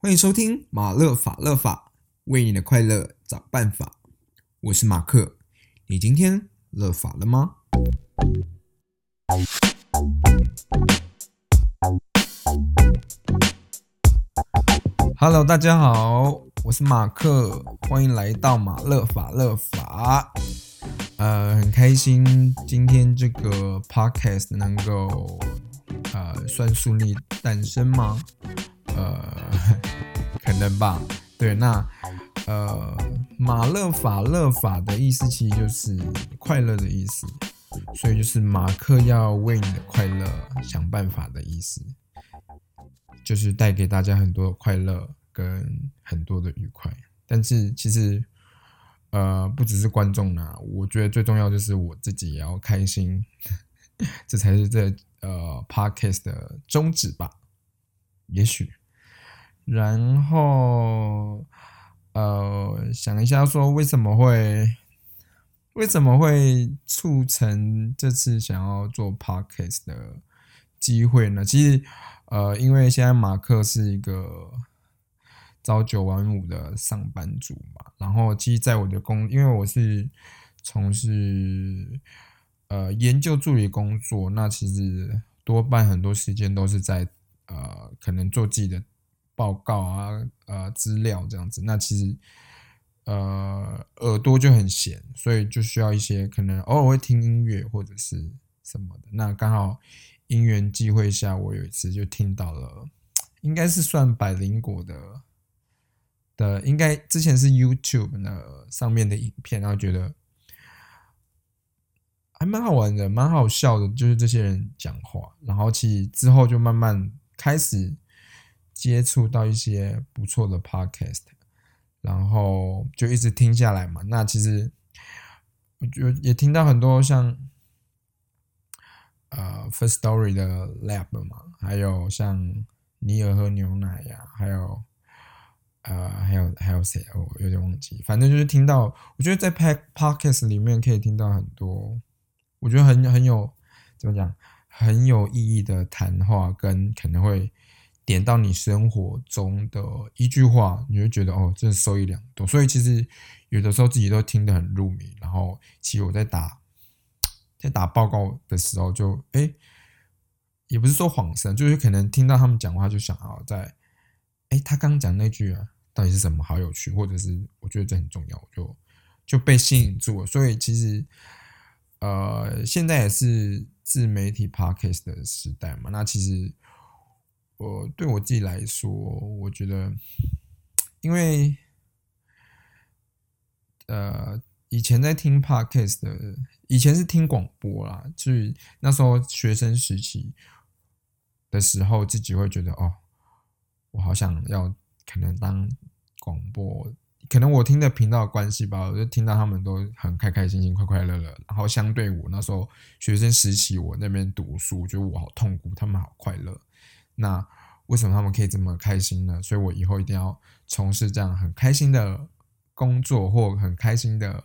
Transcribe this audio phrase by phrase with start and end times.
[0.00, 1.90] 欢迎收听马勒法勒法，
[2.26, 3.94] 为你的快乐找办法。
[4.60, 5.34] 我是马克，
[5.88, 7.56] 你今天乐法了吗
[15.16, 20.32] ？Hello，大家好，我是马克，欢迎来到马勒法勒法。
[21.16, 25.40] 呃，很开心今天这个 podcast 能够
[26.14, 28.22] 呃算顺利诞生吗？
[28.98, 29.80] 呃，
[30.42, 31.00] 可能吧。
[31.38, 31.88] 对，那
[32.46, 32.96] 呃，
[33.38, 35.96] 马勒法勒法的意思其实就是
[36.38, 37.26] 快乐的意思，
[37.94, 40.28] 所以就是马克要为你的快乐
[40.62, 41.80] 想办法的意思，
[43.24, 46.92] 就是带给大家很多的快乐跟很多的愉快。
[47.26, 48.24] 但是其实。
[49.10, 53.24] 呃，不只是观众呢，我觉得最重要就是我自己也要开心，
[54.28, 57.30] 这才是这呃 podcast 的宗旨吧。
[58.26, 58.70] 也许，
[59.68, 61.46] 然后
[62.12, 64.76] 呃，想一下说为什么会
[65.74, 70.16] 为什么会促成这次想要做 podcast 的
[70.80, 71.44] 机会呢？
[71.44, 71.82] 其实
[72.26, 74.50] 呃，因为现在马克是一个。
[75.60, 80.08] 朝九晚五的上班族嘛，然后其实在我的工，因为我是
[80.62, 82.00] 从事
[82.68, 87.06] 呃研究助理工作，那其实多半很多时间都是在
[87.48, 88.82] 呃可能做自己的
[89.38, 92.16] 报告啊呃资料这样子，那其实
[93.04, 98.28] 呃耳朵就很闲，所以就需要一些可能偶尔会听音乐或者是
[98.64, 99.08] 什么的。
[99.12, 99.78] 那刚好
[100.26, 102.88] 因缘际会下，我有一次就听到了，
[103.42, 105.22] 应该是算百灵果的。
[106.36, 110.14] 的应该之前是 YouTube 那上面的影片，然后觉得
[112.30, 115.34] 还蛮好玩的，蛮好笑的，就是这些人讲话。
[115.40, 117.92] 然后其实之后就慢慢开始
[118.78, 121.22] 接触到一些不错的 Podcast，
[122.00, 124.02] 然后就一直听下来嘛。
[124.06, 124.70] 那其实
[125.78, 127.36] 我觉得也听到很多像
[129.30, 132.64] 呃 First Story 的 Lab 嘛，还有像
[133.00, 134.84] 尼尔喝牛奶呀，还有。
[135.82, 137.02] 呃，还有还有谁？
[137.14, 138.02] 我有点忘记。
[138.04, 141.98] 反正就是听到，我觉得在拍 podcast 里面可以听到很多，
[142.58, 143.50] 我觉得很很有
[143.96, 144.34] 怎么讲，
[144.66, 147.50] 很有意义的谈话，跟可能会
[148.08, 149.82] 点到你生活中的
[150.16, 152.46] 一句话，你会觉得哦，真的收益良多。
[152.46, 153.06] 所以其实
[153.50, 155.14] 有的时候自己都听得很入迷。
[155.20, 156.58] 然后其实我在打
[157.58, 159.52] 在打报告的时候，就哎，
[160.68, 163.74] 也不是说恍神，就是可能听到他们讲话，就想要在
[164.48, 165.68] 哎，他刚讲那句啊。
[165.94, 168.76] 到底是什么好有趣，或者是我觉得这很重要，我就
[169.26, 170.26] 就被吸引住了。
[170.28, 171.04] 所以其实，
[171.98, 175.90] 呃，现在也是自媒体 podcast 的时代嘛。
[175.90, 176.54] 那其实，
[177.58, 179.92] 我对我自己来说，我觉得，
[181.02, 181.56] 因为，
[183.86, 186.36] 呃，以前在听 podcast 的，
[186.66, 190.32] 以前是听广播啦，就是那时候学生时期
[191.50, 192.94] 的时候，自己会觉得哦，
[193.92, 194.74] 我好想要。
[195.10, 195.66] 可能当
[196.20, 196.86] 广播，
[197.30, 201.34] 可能我听的频道关系吧，我就听到他们都很开开心心、快快乐乐。
[201.48, 202.68] 然后相对我那时候
[203.00, 206.60] 学生时期，我那边读书，觉得我好痛苦，他们好快乐。
[207.18, 207.46] 那
[207.86, 209.42] 为什么他们可以这么开心呢？
[209.42, 212.28] 所以我以后一定要从事这样很开心的
[212.74, 214.44] 工作或很开心的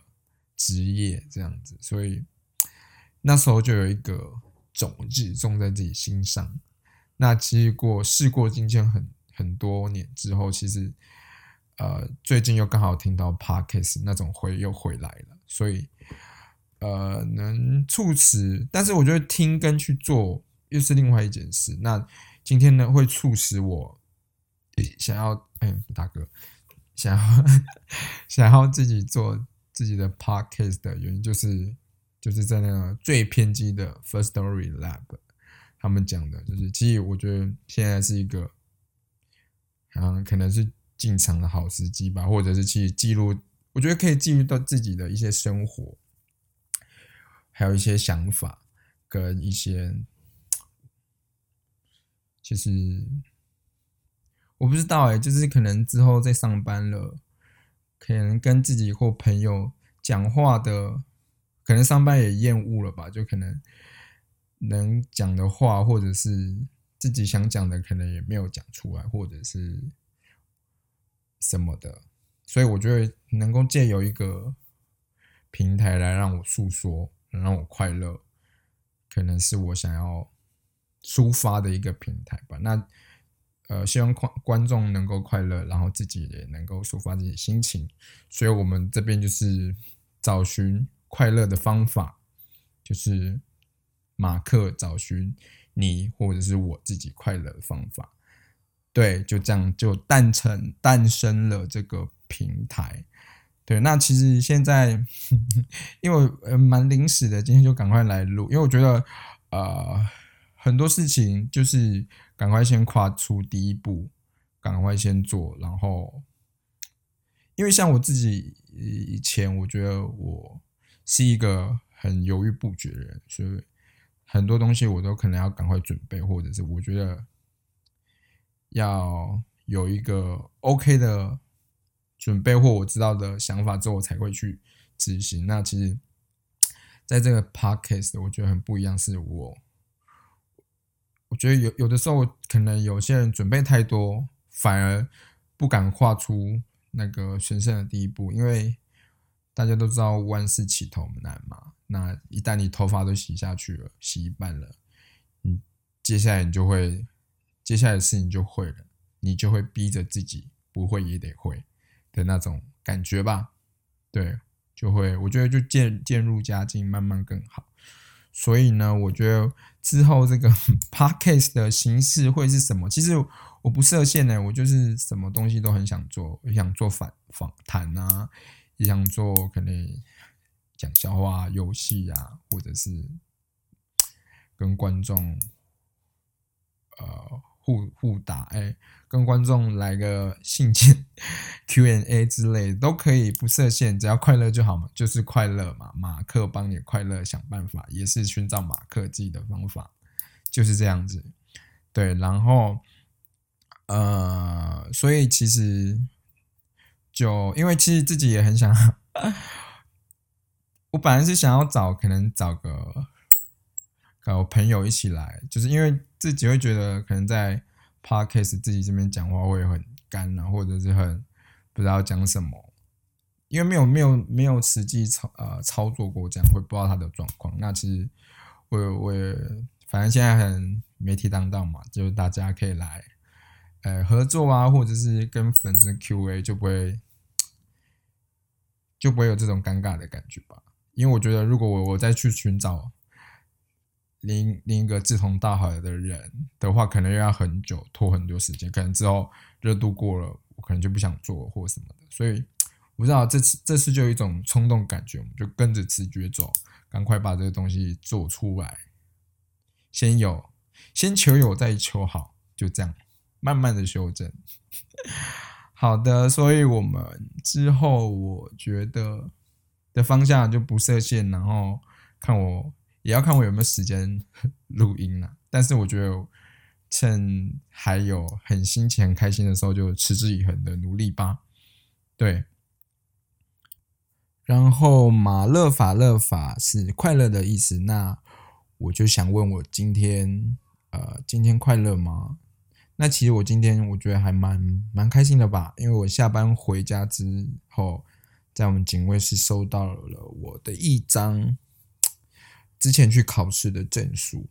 [0.56, 1.76] 职业，这样子。
[1.80, 2.24] 所以
[3.22, 4.34] 那时候就有一个
[4.72, 6.60] 种子种在自己心上。
[7.16, 9.08] 那其实过事过境迁很。
[9.36, 10.94] 很多年之后，其实，
[11.78, 15.88] 呃，最近又刚好听到 Parkes 那种回又回来了，所以，
[16.78, 21.76] 呃，能促使，但是我觉得听跟去做又是另外一件事。
[21.80, 22.06] 那
[22.44, 24.00] 今天呢，会促使我
[24.98, 26.28] 想要，哎，大哥，
[26.94, 27.44] 想要
[28.28, 31.74] 想要自己做自己的 Parkes 的原因，就是
[32.20, 35.02] 就是在那个最偏激的 First Story Lab，
[35.78, 38.50] 他们讲的，就是其实我觉得现在是一个。
[39.96, 43.40] 嗯，可能是进场的好时机吧，或者是去记录，
[43.70, 45.96] 我觉得可以记录到自己的一些生活，
[47.52, 48.60] 还有一些想法
[49.08, 49.94] 跟一些，
[52.44, 52.70] 其实
[54.58, 57.16] 我不知道哎，就是可能之后在上班了，
[57.98, 61.02] 可能跟自己或朋友讲话的，
[61.64, 63.60] 可能上班也厌恶了吧，就可能
[64.58, 66.54] 能讲的话，或者是。
[66.96, 69.90] 自己想讲的可能也没有讲出来，或者是
[71.38, 72.00] 什么的，
[72.46, 74.54] 所以我觉得能够借由一个
[75.50, 78.22] 平台来让我诉说，能让我快乐，
[79.10, 80.32] 可能是我想要
[81.04, 82.56] 抒发的一个平台吧。
[82.60, 82.88] 那
[83.68, 87.88] 呃，希望观观众能够快乐，然后自己也能够抒发自己的心情，
[88.28, 89.74] 所以我们这边就是
[90.20, 92.18] 找寻快乐的方法，
[92.82, 93.40] 就是
[94.16, 95.34] 马克找寻
[95.72, 98.12] 你或者是我自己快乐的方法，
[98.92, 103.04] 对，就这样就诞成诞生了这个平台。
[103.64, 105.02] 对，那其实现在
[106.02, 109.02] 因为蛮临时的，今天就赶快来录，因为我觉得
[109.48, 110.06] 呃
[110.64, 112.06] 很多事情就是
[112.36, 114.08] 赶快先跨出第一步，
[114.60, 116.22] 赶快先做，然后
[117.54, 120.62] 因为像我自己以前，我觉得我
[121.04, 123.62] 是一个很犹豫不决的人，所以
[124.24, 127.26] 很多东西我都可能要赶快准备，或者是我觉得
[128.70, 131.38] 要有一个 OK 的。
[132.16, 134.58] 准备或我知道的想法之后，我才会去
[134.96, 135.46] 执行。
[135.46, 135.98] 那其实，
[137.04, 138.96] 在这个 podcast，我觉得很不一样。
[138.96, 139.58] 是我，
[141.34, 145.04] 我觉得有有的时候，可能有些人准备太多，反而
[145.56, 148.30] 不敢跨出那个神圣的第一步。
[148.30, 148.76] 因为
[149.52, 151.72] 大家都知道万事起头难嘛。
[151.88, 154.76] 那一旦你头发都洗下去了，洗一半了，
[155.42, 155.60] 你
[156.04, 157.04] 接下来你就会，
[157.64, 158.86] 接下来的事情就会了，
[159.18, 161.64] 你就会逼着自己不会也得会。
[162.12, 163.50] 的那种感觉吧，
[164.12, 164.38] 对，
[164.72, 167.66] 就会我觉得就渐渐入佳境，慢慢更好。
[168.30, 169.52] 所以呢，我觉得
[169.84, 170.48] 之后这个
[170.90, 172.88] podcast 的形式会是什么？
[172.90, 173.12] 其实
[173.62, 178.28] 我不设限呢，我就是什么东西都很想做，也想做访访谈啊，
[178.78, 180.02] 也想做可能
[180.76, 182.90] 讲笑话、游戏啊，或者是
[184.56, 185.38] 跟观众
[186.98, 187.42] 呃。
[187.64, 188.76] 互互打，哎，
[189.08, 191.06] 跟观众来个信件
[191.66, 195.90] Q&A 之类都可以，不设限，只要快乐就好嘛，就是快乐嘛。
[195.94, 199.90] 马克帮你快乐想办法，也是寻找马克自己的方法，
[200.50, 201.24] 就是这样子。
[201.90, 202.78] 对，然后，
[203.86, 205.98] 呃，所以其实
[207.10, 208.70] 就因为其实自己也很想，
[210.92, 213.06] 我本来是想要找，可能找个。
[214.26, 217.62] 找朋友一起来，就是因为自己会觉得可能在
[218.02, 221.22] podcast 自己这边讲话会很干啊，或者是很
[221.74, 222.72] 不知道讲什么，
[223.48, 227.54] 因为没有没有没有实际操呃操作过这样，会不知道他的状况。
[227.58, 228.08] 那其实
[228.70, 229.12] 我我
[229.86, 233.04] 反正现在很媒体当道嘛，就是大家可以来
[233.82, 237.02] 呃合作啊，或者是跟粉丝 Q&A 就不会
[238.98, 240.62] 就不会有这种尴尬的感觉吧。
[240.94, 242.92] 因为我觉得如果我我再去寻找。
[244.24, 249.30] 另另一个志同道合的人的话，可能又要很久拖很多时间，可能之后
[249.60, 250.26] 热度过了，
[250.56, 252.06] 我可能就不想做或什么的。
[252.10, 252.42] 所以
[252.96, 256.52] 我知道这次这次就有一种冲动感觉，我们就跟着直觉走，
[256.88, 258.78] 赶快把这个东西做出来。
[259.92, 260.42] 先有，
[260.94, 262.94] 先求有，再求好，就这样
[263.40, 264.32] 慢慢的修正。
[265.74, 269.30] 好的，所以我们之后我觉得
[269.92, 271.78] 的方向就不设限，然后
[272.18, 272.72] 看我。
[273.04, 274.24] 也要看我有没有时间
[274.68, 276.26] 录音了，但是我觉得
[276.88, 281.40] 趁还有很心情很开心的时候，就持之以恒的努力吧。
[282.16, 282.44] 对，
[284.44, 288.16] 然后马勒法勒法是快乐的意思，那
[288.78, 290.56] 我就想问我今天
[290.90, 292.38] 呃今天快乐吗？
[292.96, 298.02] 那其实我今天我觉得还蛮蛮开心的吧，因为我下班回家之后，
[298.54, 301.58] 在我们警卫室收到了我的一张。
[302.84, 304.46] 之前去考试的证书，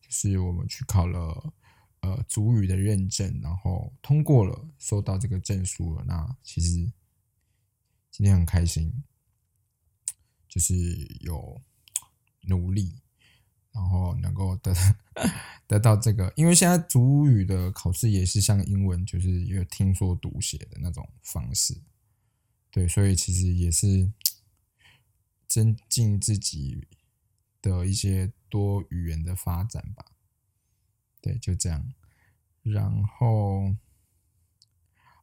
[0.00, 1.52] 就是我们去考了
[2.00, 6.02] 呃主语的认证，然后通过了，收到这个证书了。
[6.06, 6.90] 那其实
[8.10, 8.90] 今天很开心，
[10.48, 10.74] 就是
[11.20, 11.60] 有
[12.48, 13.02] 努力，
[13.70, 14.74] 然后能够得
[15.68, 21.82] 得到这个，因为现在主语的考试也是像英文，就是有听说读写的那种方式，
[22.70, 24.10] 对，所以其实也是
[25.46, 26.86] 增进自己。
[27.66, 30.04] 的一些多语言的发展吧，
[31.20, 31.92] 对，就这样。
[32.62, 33.74] 然后，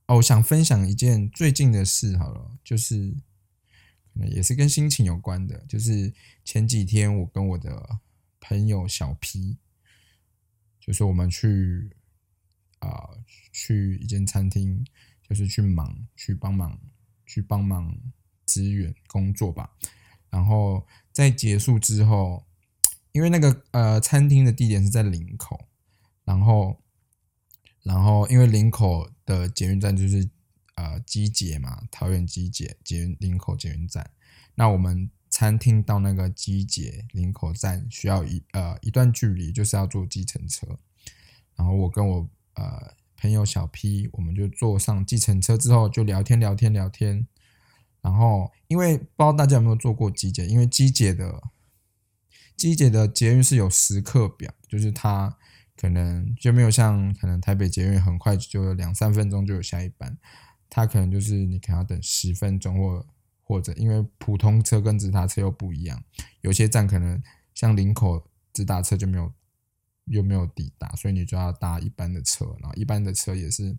[0.07, 3.11] 哦，我想分享一件最近的事好了，就是
[4.13, 7.99] 可能也是跟心情有关的，就是前几天我跟我的
[8.41, 9.57] 朋友小 P，
[10.81, 11.95] 就是我们去
[12.79, 13.09] 啊
[13.53, 14.85] 去一间餐厅，
[15.21, 16.77] 就是去忙去帮忙
[17.25, 17.97] 去帮忙
[18.45, 19.77] 支援工作吧。
[20.33, 22.43] 然后在结束之后，
[23.11, 25.67] 因为那个呃餐厅的地点是在林口，
[26.25, 26.81] 然后
[27.83, 30.27] 然后因为林口的捷运站就是
[30.73, 34.09] 呃机捷嘛，桃园机捷捷运林口捷运站，
[34.55, 40.79] 那我们餐厅到那个机捷林口站需要一呃一段距离，就是要坐计程车。
[41.55, 47.27] 然后我跟我呃朋友小 P，我们就坐上计程车之后就聊天聊天聊天。
[48.03, 51.41] 然后因为不知道大家有没有做过机捷，因为机捷的
[52.55, 55.35] 机捷的捷运是有时刻表，就是它
[55.75, 60.15] 可能就没有像可能台北捷运很快就两三分钟就有下一班，
[60.69, 63.07] 它可能就是你可能要等十分钟或
[63.41, 66.03] 或者因为普通车跟直达车又不一样，
[66.41, 67.23] 有些站可能
[67.55, 69.33] 像林口直达车就没有。
[70.07, 73.77] 又没有抵达，所以你就要搭一般的车，然后一般的车也是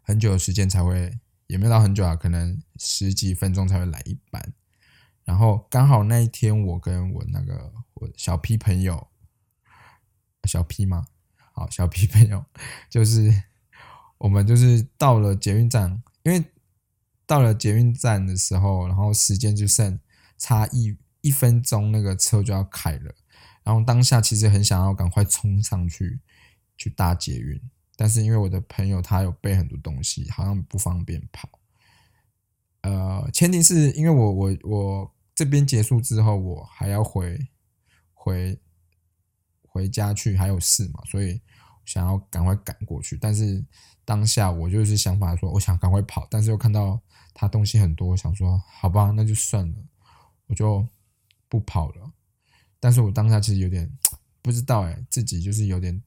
[0.00, 1.18] 很久的时间才会，
[1.52, 4.54] 也没有到很久啊，可能十几分钟才会来一班。
[5.22, 9.08] 然后刚好那一天，我跟我那个我小 P 朋友，
[10.44, 11.04] 小 P 吗？
[11.52, 12.42] 好，小 P 朋友，
[12.88, 13.42] 就是
[14.16, 16.42] 我们就是到了捷运站，因为
[17.26, 20.00] 到了捷运站的时候，然后时间就剩
[20.38, 23.14] 差一一分钟，那个车就要开了。
[23.62, 26.18] 然后当下其实很想要赶快冲上去
[26.78, 27.60] 去搭捷运，
[28.02, 31.48] 但是因为我的朋友他有背很多东西，好像不方便跑。
[32.80, 37.38] 呃，前提是因为我我我这边结束之后，我还要回
[38.12, 38.60] 回
[39.68, 41.40] 回家去，还有事嘛，所以
[41.84, 43.16] 想要赶快赶过去。
[43.16, 43.64] 但是
[44.04, 47.00] 当下我就是想法说，我想赶快跑，但是又看到
[47.32, 49.78] 他东西很多，想说好吧，那就算了，
[50.48, 50.84] 我就
[51.48, 52.10] 不跑了。
[52.80, 53.88] 但是我当下其实有点
[54.42, 56.02] 不知道哎，自己就是有点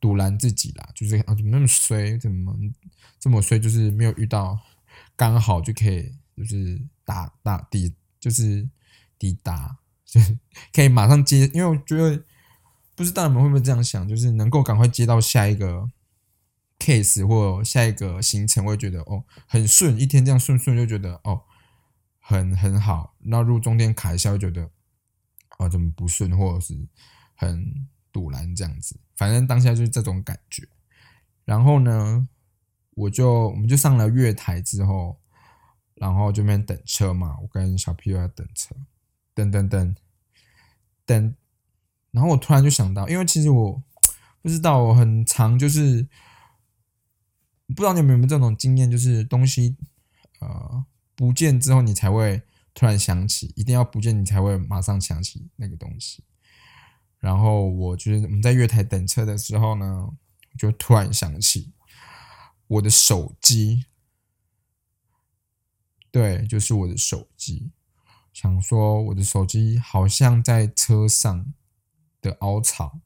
[0.00, 2.56] 堵拦自己啦，就是啊怎么那么衰，怎么
[3.18, 4.58] 这么衰，就是没有遇到
[5.14, 8.68] 刚好就可以就是打打抵就是
[9.18, 10.38] 抵达，就是
[10.72, 12.24] 可以马上接，因为我觉得
[12.94, 15.88] 不知道你们会不会这样想，就是能够赶快接到下一个
[16.78, 21.42] case 或下一个行程，会觉得哦很顺，一天这样顺顺就觉得哦
[22.18, 24.70] 很很好，那如果中间卡一下，会觉得。
[25.58, 26.74] 啊，怎么不顺，或者是
[27.34, 30.66] 很堵拦这样子，反正当下就是这种感觉。
[31.44, 32.28] 然后呢，
[32.90, 35.20] 我就我们就上了月台之后，
[35.94, 38.74] 然后这边等车嘛，我跟小 P 在等车，
[39.34, 39.94] 等等等
[41.04, 41.34] 等。
[42.10, 43.82] 然后我突然就想到，因为其实我
[44.42, 46.08] 不知道，我很长就是
[47.68, 49.76] 不知道你有没有这种经验，就是东西
[50.40, 52.42] 呃不见之后，你才会。
[52.72, 56.22] 突然想起，一定要不见你才会马上想起那个东西。
[57.20, 60.10] 然后我就是我们在月台等车的时候呢，
[60.58, 61.72] 就突然想起
[62.66, 63.84] 我的手机，
[66.10, 67.70] 对，就是我的手机。
[68.32, 71.52] 想说我的手机好像在车上
[72.20, 73.00] 的凹槽，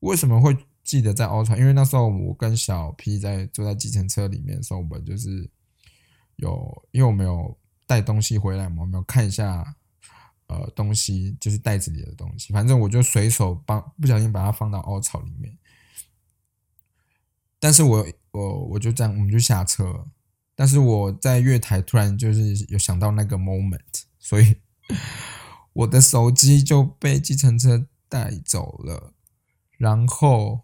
[0.00, 1.56] 为什么会记得在凹槽？
[1.56, 5.50] 因为那时候我跟小 P 在坐在计程车里面的时候，我们就是
[6.36, 7.56] 有，因为我没有。
[7.86, 8.82] 带东西回来嘛？
[8.82, 9.74] 我们看一下，
[10.50, 12.52] 呃，东西就是袋子里的东西。
[12.52, 15.56] 反正我就随手帮不小心把它放到凹槽里面。
[17.60, 20.08] 但是我我我就这样，我们就下车。
[20.56, 24.56] 但是我在月台突然就是有想到那个 moment，所以
[25.72, 29.14] 我的手机就被计程车带走了。
[29.78, 30.62] 然后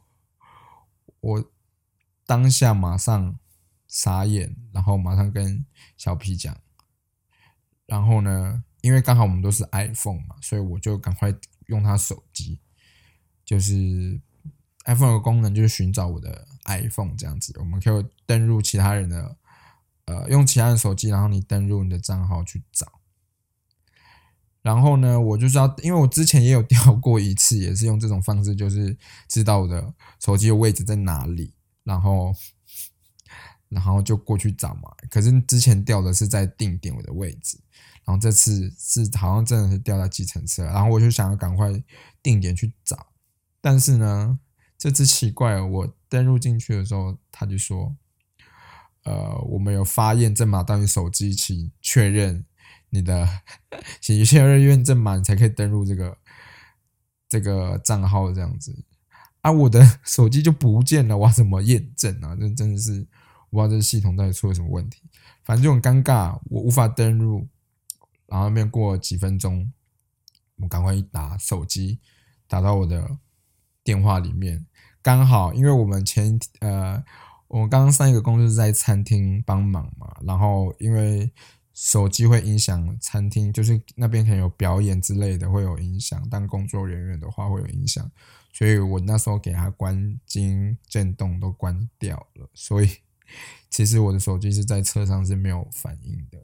[1.20, 1.52] 我
[2.26, 3.38] 当下马上
[3.86, 5.64] 傻眼，然后马上跟
[5.96, 6.56] 小皮讲。
[7.86, 11.34] 然后呢，因为刚好我们都是 iPhone 嘛，所以我就赶快
[11.66, 12.60] 用他手机，
[13.44, 14.20] 就是
[14.84, 19.36] iPhone 的功能就是寻找我的 iPhone 这样子，我们可以登入其他人的，
[20.04, 23.00] 呃，用其他人手机，然后你登入你的账号去找。
[24.62, 31.52] 然后呢，我就知道，因为我之前也有调过一次，也是用这种方式，就是知道我的手机的位置在哪里，
[31.82, 32.32] 然后。
[33.68, 37.58] 然后就过去找嘛，可是之前掉的是在定点我的位置，
[38.06, 41.70] 然后这次是好像真的是掉在计程车，然后我就想要赶快
[42.22, 43.08] 定点去找，
[43.60, 44.38] 但是呢，
[44.78, 47.96] 这次奇怪了，我登录进去的时候，他就说，
[49.02, 52.46] 呃，我们有发验证码到你手机，请确认
[52.90, 53.28] 你的，
[54.00, 56.16] 请确认验证码，你才可以登录这个
[57.28, 58.72] 这个账号这样子，
[59.40, 62.36] 啊，我的 手机就不见了，我怎么验证啊？
[62.38, 63.06] 这真的是。
[63.50, 65.00] 我不知道这系统到底出了什么问题，
[65.44, 67.46] 反正就很尴尬，我无法登录。
[68.26, 69.72] 然后那边过了几分钟，
[70.56, 71.98] 我赶快一打手机，
[72.46, 73.18] 打到我的
[73.82, 74.66] 电话里面，
[75.02, 77.02] 刚好因为我们前呃，
[77.48, 81.32] 我刚刚上一个公司在餐厅帮忙嘛，然后因为
[81.72, 88.10] 手机会影响餐厅，就是那边可能有表演之类的会有影响，当工作人员的话会有影响，
[88.52, 92.88] 所以我那时候给他关静震动都关掉了，所以。
[93.68, 96.38] 其实我的手机是在车上是没有反应的，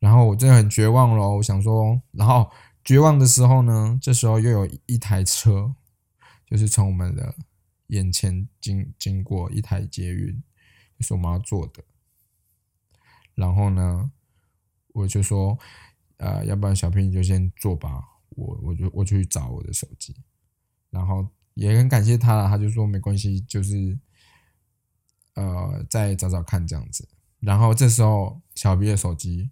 [0.00, 1.36] 然后我真的很绝望了。
[1.36, 2.50] 我想说，然后
[2.82, 5.72] 绝望的时候呢，这时候又有一台车，
[6.44, 7.36] 就是从我们的
[7.86, 10.42] 眼前经经过一台捷运，
[10.98, 11.84] 就是我们要坐的。
[13.34, 14.10] 然后呢，
[14.88, 15.58] 我就说，
[16.16, 20.16] 呃，要不然小平你就先坐吧，我我就我去找我的手机。
[20.90, 23.98] 然后也很感谢他，他就说没关系，就是
[25.34, 27.08] 呃再找找看这样子。
[27.38, 29.50] 然后这时候小 B 的手机，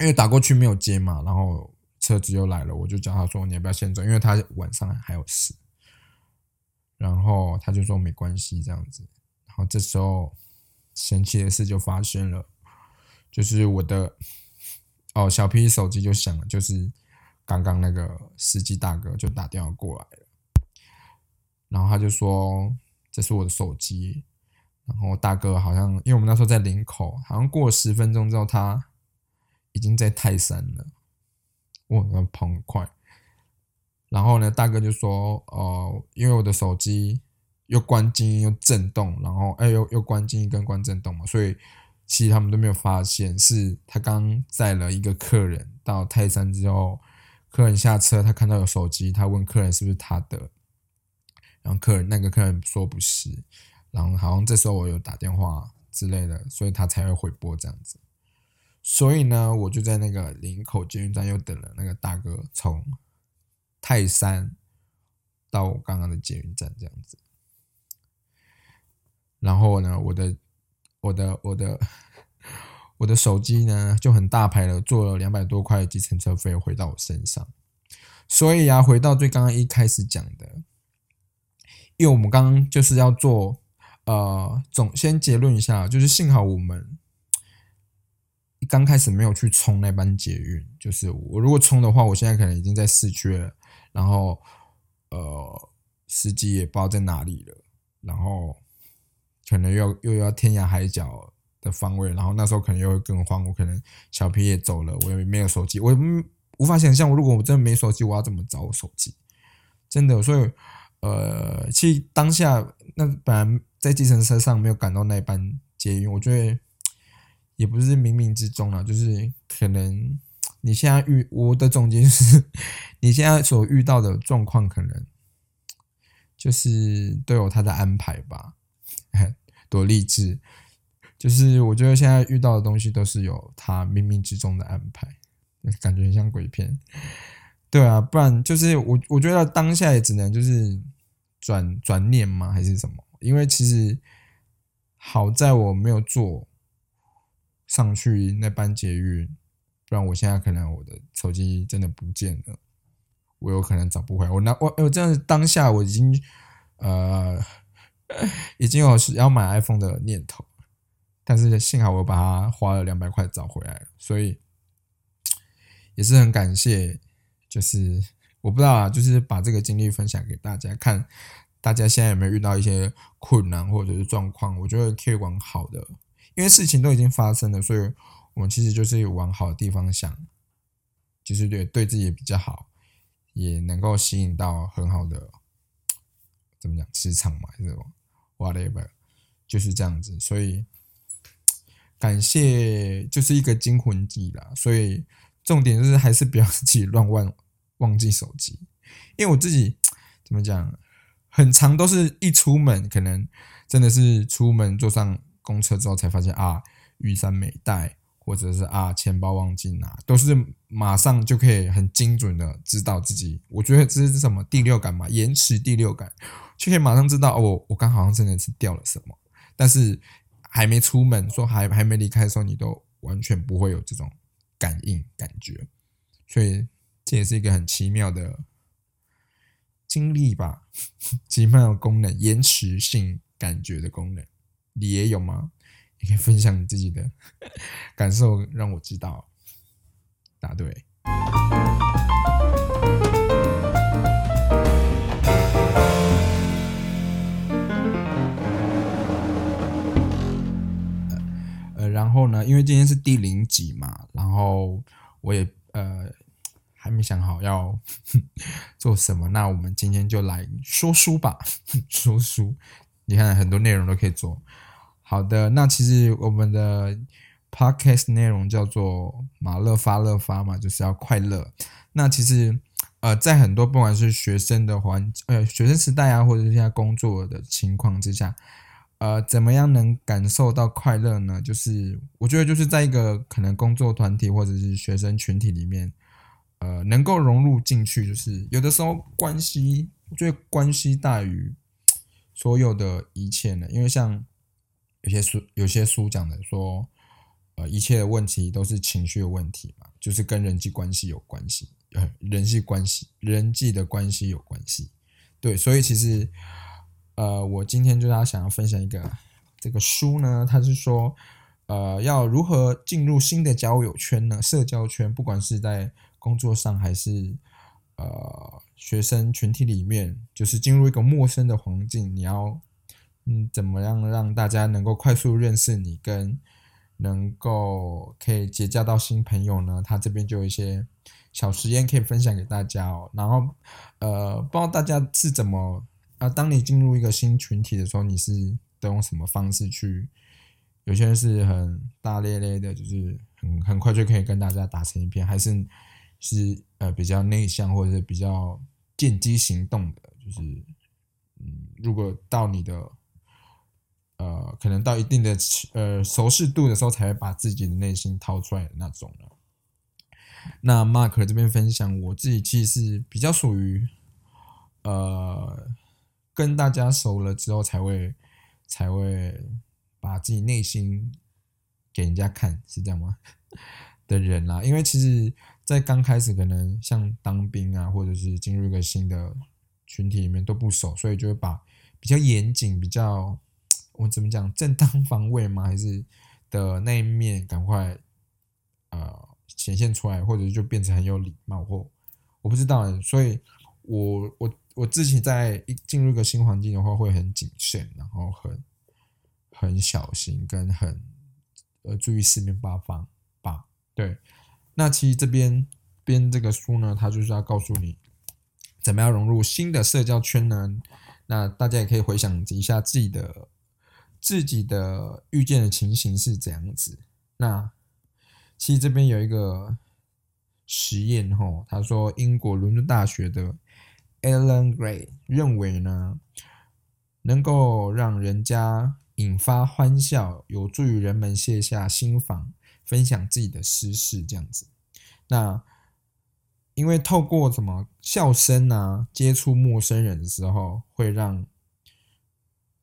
[0.00, 5.54] 因为打过去没有接嘛，然后车子又来了，我就叫他说你要不要先走，因为他晚上还有事。
[6.96, 9.06] 然后他就说没关系这样子。
[9.46, 10.34] 然后这时候
[10.94, 12.46] 神奇的事就发生了，
[13.30, 14.16] 就是我的
[15.14, 16.90] 哦小 P 手机就响了，就是
[17.44, 20.26] 刚刚那个司机大哥就打电话过来了，
[21.68, 22.74] 然后他就说
[23.10, 24.24] 这是我的手机。
[24.86, 28.84] 然后大哥好像，因为我们那时候在林口，好像过十分钟之后，他
[29.72, 30.86] 已经在泰山了。
[31.88, 32.88] 哇，那跑很快。
[34.08, 37.20] 然后呢，大哥就说：“哦，因为我的手机
[37.66, 41.56] 又关静音又震动，然后哎又又关静音跟关震动嘛，所以
[42.06, 46.98] 其实他们都没有发现，是他刚载了一个客人到泰山之后，
[47.48, 50.50] 客人下车，他看到有手机，他问客人是不是他的，
[51.62, 53.44] 然后客人那个客人说不是。”
[53.92, 57.98] 然后好像这时候我有打电话之类的，所以他才会回拨这样子。
[58.82, 62.84] 所以呢，我就在那个林口捷运站又等了那个大哥从
[63.80, 64.56] 泰山
[65.50, 67.18] 到我刚刚的捷运站这样子。
[69.38, 70.36] 然后呢，我的
[71.00, 71.78] 我的我的
[72.98, 77.46] 我的手机呢就很大牌了，做了两百多块的计程车费回到我身上。
[78.28, 80.62] 所以啊，回到最刚刚一开始讲的，
[81.96, 83.60] 因为我们刚刚就是要做。
[84.06, 86.98] 呃，总先结论一下，就是幸好我们
[88.68, 90.66] 刚开始没有去冲那班捷运。
[90.78, 93.54] 就是我如果冲的话，我现在可能已经在市区了，
[93.92, 94.40] 然后
[95.10, 95.70] 呃，
[96.06, 97.56] 司机也不知道在哪里了，
[98.00, 98.56] 然后
[99.48, 103.46] 可能又又要天涯海角的方位，然后那时候可能又会更慌。
[103.46, 105.96] 我可能小皮也走了，我也没有手机，我
[106.58, 109.14] 无法想象，如果我真的没手机，我要怎么找我手机？
[109.88, 110.50] 真的，所以
[111.00, 113.60] 呃，其实当下那本来。
[113.80, 116.60] 在计程车上没有赶到那班捷运，我觉得
[117.60, 120.18] 也不是冥冥之中啊，就是可能
[120.62, 122.42] 你现在遇我的总结是，
[123.00, 125.06] 你现在所遇到的状况可能
[126.38, 128.54] 就是都有他的安排吧，
[129.68, 130.38] 多励志！
[131.18, 135.06] 就是我觉得现在遇到的东西都是有他冥冥之中的安排，
[135.82, 136.80] 感觉很像鬼片。
[137.68, 140.80] 对啊，不然就是我我觉得当下也只能就是
[141.38, 143.04] 转转念吗，还是什么？
[143.20, 143.98] 因为其实
[144.96, 146.48] 好在我没有做
[147.70, 149.28] 上去那班捷运，
[149.88, 152.58] 不然我现在可能我的手机真的不见了，
[153.38, 154.30] 我有可能找不回来。
[154.32, 156.20] 我那我我这样当下我已经
[156.78, 157.40] 呃
[158.58, 160.44] 已经有要买 iPhone 的念头，
[161.22, 164.40] 但是幸好我把它花了两百块找回来了，所以
[165.94, 166.98] 也是很感谢。
[167.48, 168.02] 就是
[168.40, 171.06] 我不知道啊，就是把这个经历分享给大家看。
[171.60, 174.58] 大家现在有没有遇到一些困难或者是状况？
[174.58, 175.86] 我觉得可以往好的，
[176.34, 177.78] 因为事情都已经发生了，所以
[178.34, 180.16] 我们其实就是往好的地方想，
[181.24, 182.70] 就是对对自己也比较好，
[183.32, 185.30] 也能够吸引到很好的
[186.58, 187.92] 怎么讲磁场嘛，这种
[188.38, 188.86] whatever
[189.46, 190.18] 就是这样子。
[190.20, 190.64] 所以
[191.98, 194.52] 感谢就是一个惊魂记啦。
[194.54, 195.04] 所以
[195.44, 197.32] 重点就是还是不要 自己乱忘
[197.78, 198.58] 忘记手机，
[199.16, 199.76] 因为我自己
[200.24, 200.78] 怎么讲？
[201.32, 203.28] 很长都是一出门，可能
[203.68, 206.62] 真的是出门坐上公车之后才发现啊，
[206.98, 210.36] 雨伞没带，或者是啊钱包忘记拿，都是
[210.68, 213.40] 马上就可以很精准的知道自己。
[213.48, 216.12] 我觉得这是什么第六感嘛，延迟第六感，
[216.56, 219.18] 就可以马上知道哦，我刚好像真的是掉了什么。
[219.56, 220.00] 但是
[220.42, 224.10] 还没出门，说还还没离开的时候，你都完全不会有这种
[224.58, 225.68] 感应感觉，
[226.26, 226.66] 所以
[227.04, 228.40] 这也是一个很奇妙的。
[229.88, 230.68] 经历吧，
[231.28, 234.24] 奇妙的功能，延迟性感觉的功能，
[234.80, 235.50] 你也有吗？
[236.00, 237.10] 你可以分享你自己的
[237.94, 239.28] 感受，让我知道。
[240.38, 240.84] 答对。
[251.76, 252.42] 呃，然后呢？
[252.46, 254.82] 因为今天是第零集嘛，然后
[255.20, 256.10] 我也呃。
[256.82, 257.78] 还没想好要
[258.78, 261.38] 做什么，那我们今天就来说书吧。
[261.90, 262.56] 说书，
[263.04, 264.40] 你看很多内容都可以做。
[265.10, 266.96] 好的，那其实我们的
[267.50, 271.50] podcast 内容叫做“马乐发乐发”嘛，就是要快乐。
[271.94, 272.56] 那其实
[273.00, 278.36] 呃，在很多不管是学生的环呃学生时代啊，或者是现在工作的情况之下，
[278.98, 281.42] 呃，怎么样能感受到快乐呢？
[281.42, 285.92] 就是我觉得就是在一个可能工作团体或者是学生群体里面，
[286.60, 291.52] 呃，能够融入进去，就是有的时候关系，我觉得关系大于
[292.32, 293.66] 所有的一切呢。
[293.70, 294.24] 因为像
[295.02, 296.86] 有些书有些书讲的说，
[297.56, 301.68] 呃，一切的问题都是情绪的问题嘛，就是跟人际关系有关系。
[301.92, 304.92] 呃，人际关系、人际的关系有关系，
[305.40, 306.30] 对，所以其实，
[307.16, 309.10] 呃，我今天就要想要分享一个
[309.58, 311.12] 这个书呢，它是说，
[311.66, 314.40] 呃，要如何进入新的交友圈呢？
[314.40, 317.36] 社交圈，不管是在工作上还是
[317.96, 322.60] 呃学生群体里面，就是进入一个陌生的环境，你要
[323.30, 326.38] 嗯怎么样让大家能够快速认识你，跟
[326.96, 329.82] 能够可以结交到新朋友呢？
[329.82, 330.86] 他这边就有一些。
[331.32, 333.54] 小实验可以分享给大家哦，然后，
[334.00, 335.86] 呃，不知道大家是怎么
[336.18, 336.28] 啊？
[336.28, 338.32] 当你进入一个新群体的时候，你是
[338.80, 340.08] 都用什么方式去？
[340.86, 345.64] 有些人是很大咧咧的，就是很很快就可以跟大家打成一片，还是
[346.18, 348.60] 是呃比较内向或者是比较
[348.96, 350.40] 见机行动的，就是
[351.38, 352.76] 嗯，如果到你的
[354.20, 355.36] 呃可能到一定的
[355.72, 359.10] 呃熟视度的时候，才会把自己的内心掏出来的那种？
[360.60, 363.88] 那 Mark 这边分享，我自己其实是比较属于，
[364.82, 365.70] 呃，
[366.34, 368.14] 跟大家熟了之后才会
[368.66, 369.38] 才会
[370.00, 371.12] 把自己内心
[371.92, 373.18] 给人家看，是这样吗？
[374.06, 375.32] 的人啦，因为其实，
[375.64, 379.36] 在刚开始可能像当兵啊，或者是进入一个新的
[379.86, 381.60] 群体里面都不熟，所以就会把
[382.00, 383.38] 比较严谨、比较
[384.00, 385.62] 我怎么讲正当 防卫吗？
[385.64, 386.04] 还是
[386.50, 387.98] 的那一面赶快
[388.90, 389.28] 呃。
[389.56, 391.86] 显现出来，或者就变成很有礼貌，或
[392.40, 393.38] 我不知道，所以
[393.82, 398.64] 我我我自己在一进入一个新环境的话，会很谨慎，然后很
[399.50, 401.02] 很小心，跟很
[401.82, 403.06] 呃注意四面八方
[403.42, 403.66] 吧。
[403.92, 404.16] 对，
[404.74, 405.66] 那其实这边
[406.04, 407.98] 编这个书呢，它就是要告诉你
[408.80, 410.80] 怎么样融入新的社交圈呢？
[411.26, 413.48] 那大家也可以回想一下自己的
[414.20, 416.98] 自己的遇见的情形是怎样子。
[417.38, 417.70] 那
[418.58, 419.78] 其实这边有一个
[420.66, 423.54] 实验，哈，他说英国伦敦大学的
[424.22, 426.20] Alan Gray 认为呢，
[427.22, 432.52] 能够让人家引发欢笑，有助于人们卸下心防，
[432.84, 434.66] 分享自己的私事，这样子。
[435.28, 435.62] 那
[436.74, 441.46] 因为透过什么笑声啊，接触陌生人的时候，会让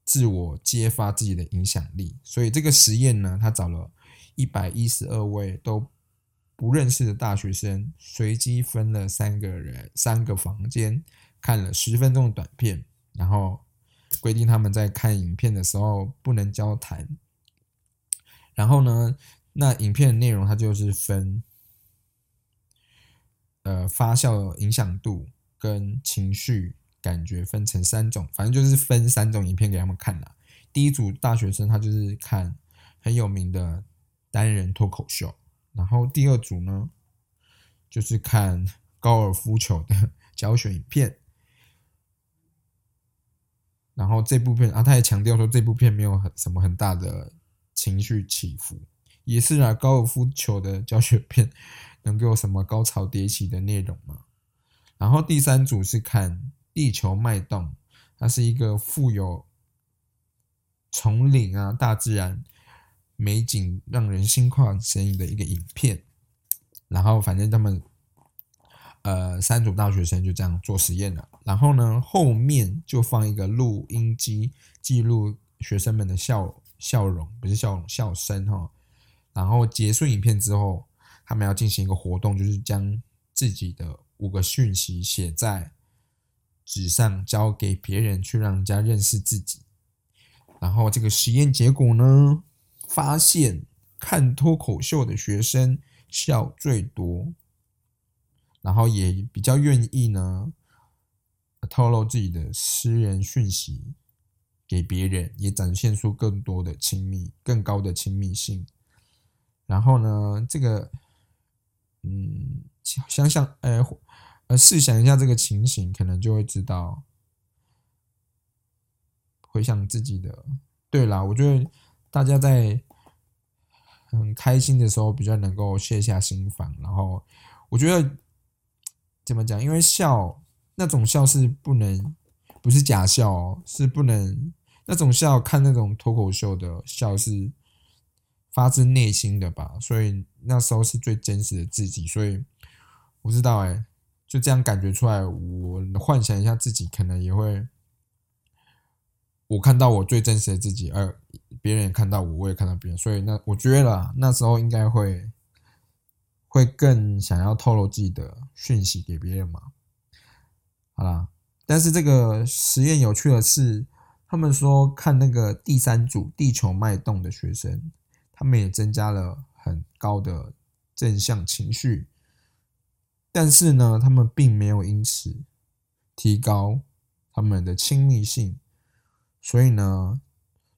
[0.08, 3.92] 自我揭发自己的影响力，所以这个实验呢，他找了。
[4.40, 5.90] 一百一十二位都
[6.56, 11.04] 不认识的大学生，随机分了三个人、三个房间，
[11.42, 13.62] 看了十分钟的短片，然后
[14.22, 17.18] 规定他们在看影片的时候不能交谈。
[18.54, 19.18] 然后呢，
[19.54, 21.42] 那影片的内容它就是分，
[23.64, 26.76] 呃，发酵影响度跟情绪
[27.08, 30.36] 感觉分成三种，反正就是分三种影片给他们看了。
[30.74, 32.58] 第一组大学生他就是看
[33.00, 33.84] 很有名的。
[34.30, 35.34] 单人脱口秀，
[35.72, 36.90] 然后第二组呢，
[37.90, 38.68] 就是看
[39.00, 41.18] 高尔夫球的教学影片，
[43.96, 47.32] 然后这部片啊，他也强调说这部片没有很什么很大的
[47.74, 48.80] 情绪起伏，
[49.24, 51.50] 也是啊，高尔夫球的教学片
[52.04, 54.26] 能够有什么高潮迭起的内容吗？
[55.00, 57.74] 然后第三组是看地球脉动，
[58.20, 59.44] 它是一个富有
[60.92, 62.44] 丛林啊，大自然。
[63.20, 66.04] 美景让人心旷神怡的一个影片，
[66.88, 67.82] 然后反正他们
[69.02, 74.52] 呃三组大学生就这样做实验了，然后呢后面就放一个录音机
[74.84, 78.70] 记录学生们的笑笑容，不是笑容笑声哈，
[79.34, 80.86] 然后结束影片之后，
[81.26, 83.02] 他们要进行一个活动，就是将
[83.34, 85.72] 自己的五个讯息写在
[86.68, 89.62] 纸上，交给别人去让人家认识自己，
[90.60, 92.44] 然后这个实验结果呢？
[92.90, 93.66] 发现
[93.98, 97.34] 看脱口秀的学生笑最多，
[98.62, 100.52] 然后也比较愿意呢
[101.70, 103.94] 透露自己的私人讯息
[104.68, 108.68] 给别人，也展现出更多的亲密、更高的亲密性。
[109.66, 110.92] 然后呢，这个
[112.04, 113.86] 嗯，想想呃
[114.48, 117.04] 呃，试想一下这个情形，可能就会知道，
[119.42, 120.46] 回想自己的。
[120.90, 121.70] 对啦，我觉得。
[122.10, 122.82] 大家在
[124.06, 126.74] 很开心的时候，比较能够卸下心防。
[126.80, 127.22] 然后，
[127.70, 128.18] 我觉得
[129.26, 129.62] 怎么讲？
[129.62, 130.42] 因为笑
[130.76, 132.16] 那种笑是不能，
[132.62, 134.54] 不是假笑哦，是不能
[134.86, 135.40] 那种笑。
[135.40, 137.52] 看那种脱口秀的笑是
[138.52, 142.08] 发自内心的吧，所以那时候是最真实的自己。
[142.08, 142.44] 所以
[143.22, 143.86] 我知道，哎，
[144.28, 145.26] 就这样感觉出来。
[145.26, 147.68] 我幻想一下自己，可能也会，
[149.48, 151.20] 我看到我最真实的自己，而
[151.62, 152.98] 别人也看到我，我也看到别人。
[152.98, 155.32] 所以那我觉得那时候应该会。
[156.50, 159.62] 会更想要透露自己的讯息给别人嘛？
[160.94, 161.28] 好啦，
[161.68, 163.86] 但是这个实验有趣的是，
[164.28, 167.92] 他们说看那个第三组地球脉动的学生，
[168.32, 170.54] 他们也增加了很高的
[170.96, 172.08] 正向情绪，
[173.38, 175.44] 但是呢，他们并没有因此
[176.16, 176.82] 提高
[177.32, 178.60] 他们的亲密性。
[179.40, 180.20] 所以呢，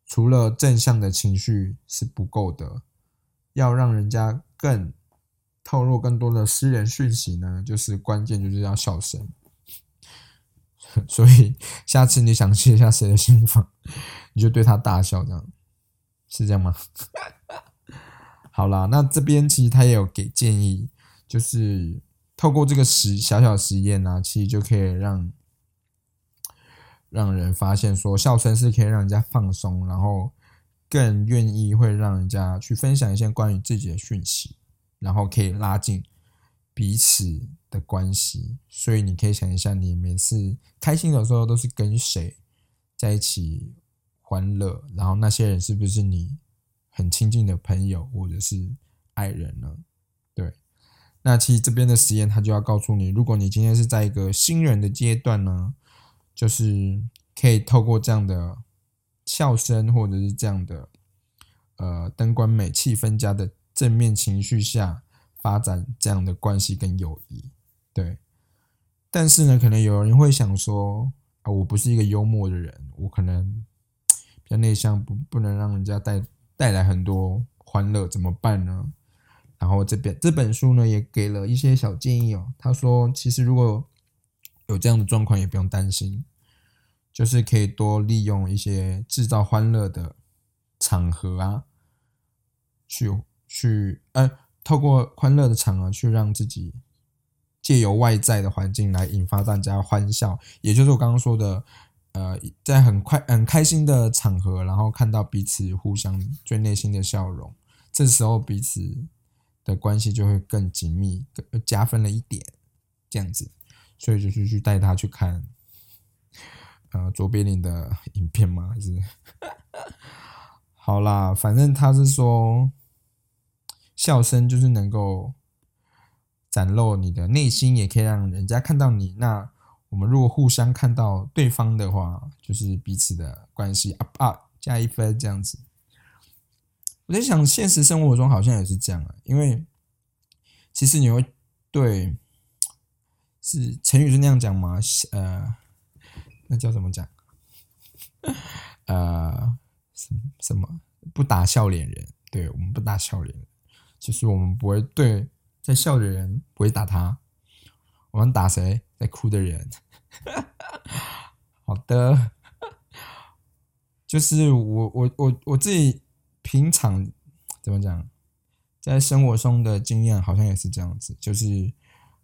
[0.05, 2.81] 除了正向的情绪是不够的，
[3.53, 4.91] 要让人家更。
[5.63, 9.29] 透露更多的私人讯息呢，就是关键就是要笑声。
[11.07, 13.69] 所以下次你想泄一下谁的心房，
[14.33, 15.47] 你就对他大笑，这样
[16.27, 16.75] 是这样吗？
[18.51, 20.89] 好啦，那这边其实他也有给建议，
[21.27, 22.01] 就是
[22.39, 25.33] 透过这个实小小实验呢，其实就可以让
[27.09, 30.31] 让人发现说，笑声是可以让人家放松，然后
[30.87, 34.55] 更愿意会让人家去分享一些关于自己的讯息。
[34.99, 36.01] 然后可以拉近
[36.73, 42.37] 彼此的关系，所以你可以想一下，你每次开心的时候都是跟谁
[42.95, 43.75] 在一起
[44.21, 46.37] 欢乐，然后那些人是不是你
[46.89, 48.73] 很亲近的朋友或者是
[49.15, 49.75] 爱人呢？
[50.33, 50.53] 对，
[51.21, 55.73] 那其实这边的实验他就要告诉你，如果你今天是在一个新人的阶段呢，
[56.33, 57.03] 就是
[57.39, 58.57] 可以透过这样的
[59.25, 60.89] 笑声或者是这样的
[61.77, 63.51] 呃灯光美、气氛佳的。
[63.71, 65.03] 正面情绪下
[65.41, 67.49] 发展这样的关系跟友谊，
[67.93, 68.17] 对。
[69.09, 73.65] 但是呢，可能有人会想说啊，我不是一个幽默的人，我可能
[74.43, 76.21] 比较内向，不不能让人家带
[76.57, 78.91] 带来很多欢乐，怎么办呢？
[79.59, 82.53] 然后这边这本书呢也给了一些小建议哦。
[82.57, 83.87] 他说，其实如果
[84.67, 86.25] 有这样的状况，也不用担心，
[87.13, 90.15] 就是可以多利用一些制造欢乐的
[90.79, 91.65] 场合啊，
[92.87, 93.21] 去。
[93.51, 94.29] 去，呃，
[94.63, 96.75] 透过欢乐的场合去让自己
[97.63, 101.63] 借由外在的环境来引发大家欢笑，也就是我刚刚说的，
[102.11, 107.51] 呃，在很快很开心的场合，然后看到彼此互相最内心的笑容，
[107.91, 108.79] 这时候彼此
[109.69, 111.25] 的关系就会更紧密，
[111.65, 112.43] 加分了一点，
[113.09, 113.51] 这样子，
[113.97, 115.43] 所以就是去带他去看，
[116.91, 118.71] 呃，卓别林的 影片吗？
[118.73, 119.01] 还是，
[120.73, 122.71] 好啦，反正他是说。
[123.95, 125.33] 笑声就是能够
[126.49, 129.13] 展露你的内心，也可以让人家看到你。
[129.17, 129.51] 那
[129.89, 135.59] 我们如果互相看到对方的话，就是彼此的关系 up up 加一分这样子。
[137.09, 139.65] 我在想，现实生活中好像也是这样啊，因为
[140.71, 141.25] 其实你会
[141.71, 142.15] 对
[143.41, 144.77] 是成语是那样讲吗？
[145.11, 145.55] 呃，
[146.45, 147.09] 那叫怎么讲？
[148.85, 149.57] 呃，
[149.95, 152.07] 什么什么不打笑脸人？
[152.29, 153.35] 对我们不打笑脸。
[153.97, 155.27] 就是我们不会对
[155.63, 157.17] 在笑的人不会打他，
[158.11, 159.67] 我们打谁在哭的人。
[161.65, 162.33] 好的，
[164.05, 166.03] 就是我我我我自己
[166.49, 167.07] 平常
[167.61, 168.09] 怎么讲，
[168.81, 171.71] 在生活中的经验好像也是这样子，就是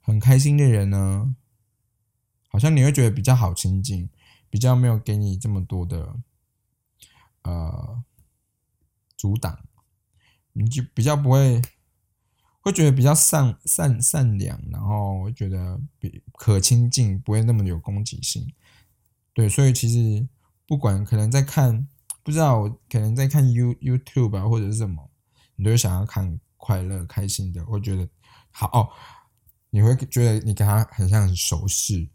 [0.01, 1.35] 很开心的人呢，
[2.47, 4.09] 好像你会觉得比较好亲近，
[4.49, 6.15] 比较没有给你这么多的
[7.43, 8.03] 呃
[9.15, 9.59] 阻挡。
[10.53, 11.61] 你就比较不会，
[12.61, 18.51] 会觉得比较善善善良，然后会觉得比可亲近，不会那么有攻击性。
[19.35, 20.27] 对，所以其实
[20.65, 21.87] 不管可能在看，
[22.25, 25.09] 不知道我可能在看 You YouTube 啊或者是什么，
[25.55, 28.09] 你都想要看快乐开心的，会觉得
[28.49, 28.89] 好哦。
[29.69, 32.09] 你会觉得你跟他很像很熟识，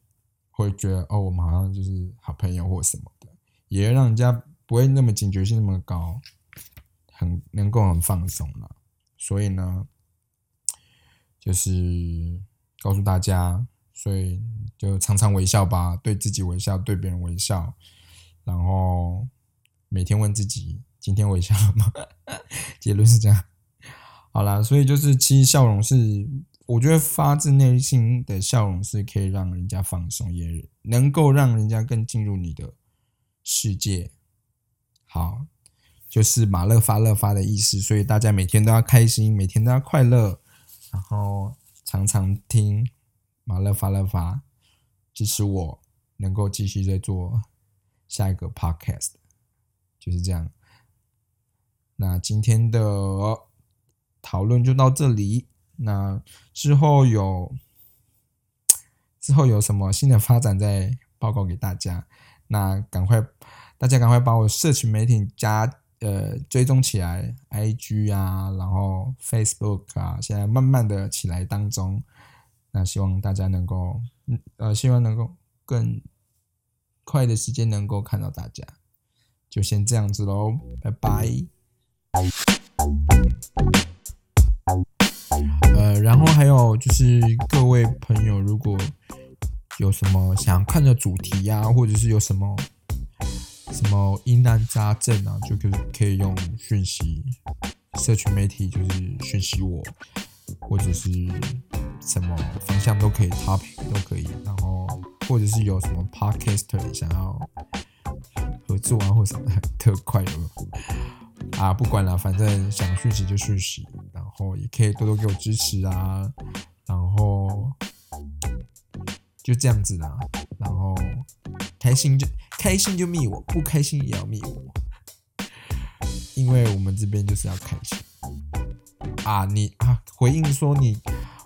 [0.51, 3.29] 会觉得哦，我们好像就是好朋友或什么的，
[3.69, 4.33] 也会让人家
[4.67, 6.21] 不会那么警觉性那么高。
[7.13, 8.77] 很能够很放松了，
[9.19, 9.87] 所以呢，
[11.39, 12.41] 就是
[12.81, 14.43] 告诉大家，所以
[14.79, 17.75] 就常常微笑吧，对自己微笑，对别人微笑，
[18.43, 19.29] 然后
[19.91, 21.93] 每天问自己今天微笑了吗？
[22.81, 23.45] 结论是这样。
[24.33, 26.27] 好啦，所以就是其实笑容是，
[26.65, 32.73] 我觉得发自内心的笑容是可以让人家放松，也能够让人家更进入你的
[33.45, 34.11] 世界。
[35.05, 35.47] 好。
[36.09, 40.41] 就是马乐发乐发的意思，所以大家每天都要开心，每天都要快乐，
[40.91, 42.85] 然后常常听
[43.45, 44.43] 马乐发乐发，
[45.15, 45.81] 支持我
[46.17, 47.41] 能够继续再做
[48.09, 49.11] 下一个 podcast，
[50.01, 50.51] 就是这样。
[51.95, 52.81] 那今天的
[54.21, 55.47] 讨论就到这里。
[55.77, 56.21] 那
[56.53, 57.55] 之后有
[59.21, 62.07] 之后有什么新的发展再报告给大家。
[62.49, 63.25] 那赶快
[63.79, 72.03] 大家赶快把我社群媒体加呃追踪起来，IG 啊，然后 Facebook 啊，现在慢慢的起来当中。
[72.73, 74.01] 那希望大家能够，
[74.57, 75.35] 呃，希望能够
[75.65, 76.01] 更
[77.05, 78.65] 快的时间能够看到大家。
[79.51, 81.29] 就先这样子喽，拜拜。
[85.77, 88.79] 呃，然后还有就是各位朋友，如果
[89.79, 92.57] 有什么想看的主题呀，或者是有什么
[93.73, 97.25] 什么疑难杂症啊，就可以可以用讯息，
[97.99, 99.83] 社群媒体就是讯息我，
[100.61, 101.11] 或者是
[102.01, 104.87] 什么方向都可以，topic 都可以，然后
[105.27, 107.41] 或者是有什么 podcaster 想要
[108.71, 110.33] 合作啊，或什么的特快乐。
[111.59, 116.31] 啊，不管了，反正想讯息就讯息，然后也可以多多给我支持啊，
[116.87, 117.69] 然后
[119.43, 120.17] 就这样子啦，
[120.57, 120.95] 然后
[121.81, 124.73] 开心就开心就密我，不开心也要密我，
[126.37, 127.99] 因为我们这边就是要开心
[129.25, 129.45] 啊！
[129.47, 130.97] 你啊，回应说你，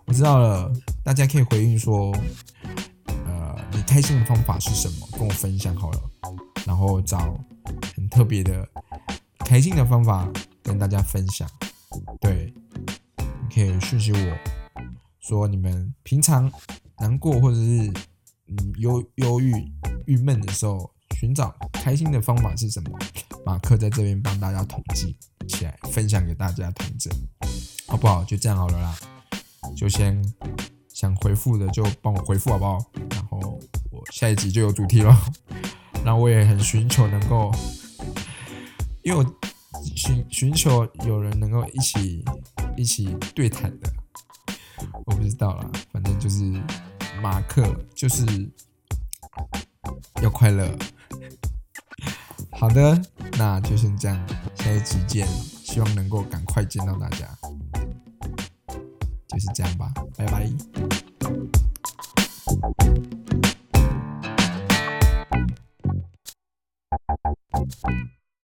[0.05, 0.71] 我知道了，
[1.03, 2.15] 大家可以回应说，
[3.07, 5.09] 呃，你开心的方法是什么？
[5.13, 6.03] 跟我分享好了，
[6.67, 7.39] 然后找
[7.95, 8.69] 很特别的。
[9.41, 10.27] 开心的方法
[10.63, 11.47] 跟大家分享，
[12.19, 12.55] 对，
[13.19, 14.39] 你可以讯息我
[15.21, 16.51] 说你们平常
[16.99, 17.93] 难过或者是
[18.47, 19.53] 嗯忧忧郁
[20.07, 22.99] 郁闷的时候，寻找开心的方法是什么？
[23.45, 25.15] 马克在这边帮大家统计
[25.47, 27.11] 起来，分享给大家听着，
[27.87, 28.25] 好不好？
[28.25, 28.97] 就这样好了啦，
[29.77, 30.25] 就先
[30.89, 32.79] 想回复的就帮我回复好不好？
[33.11, 35.15] 然后我下一集就有主题了，
[36.05, 37.51] 那我也很寻求能够。
[39.03, 39.25] 因为我
[39.95, 42.25] 寻寻求有人能够一起
[42.75, 43.93] 一起对谈的，
[45.05, 46.43] 我不知道啦，反正就是
[47.21, 47.63] 马克
[47.95, 48.25] 就是
[50.23, 50.75] 要快乐。
[52.51, 52.99] 好的，
[53.37, 57.29] 那就先这样，下一集见，希望能够赶快见到大家，
[59.29, 60.51] 就是这样吧，拜拜。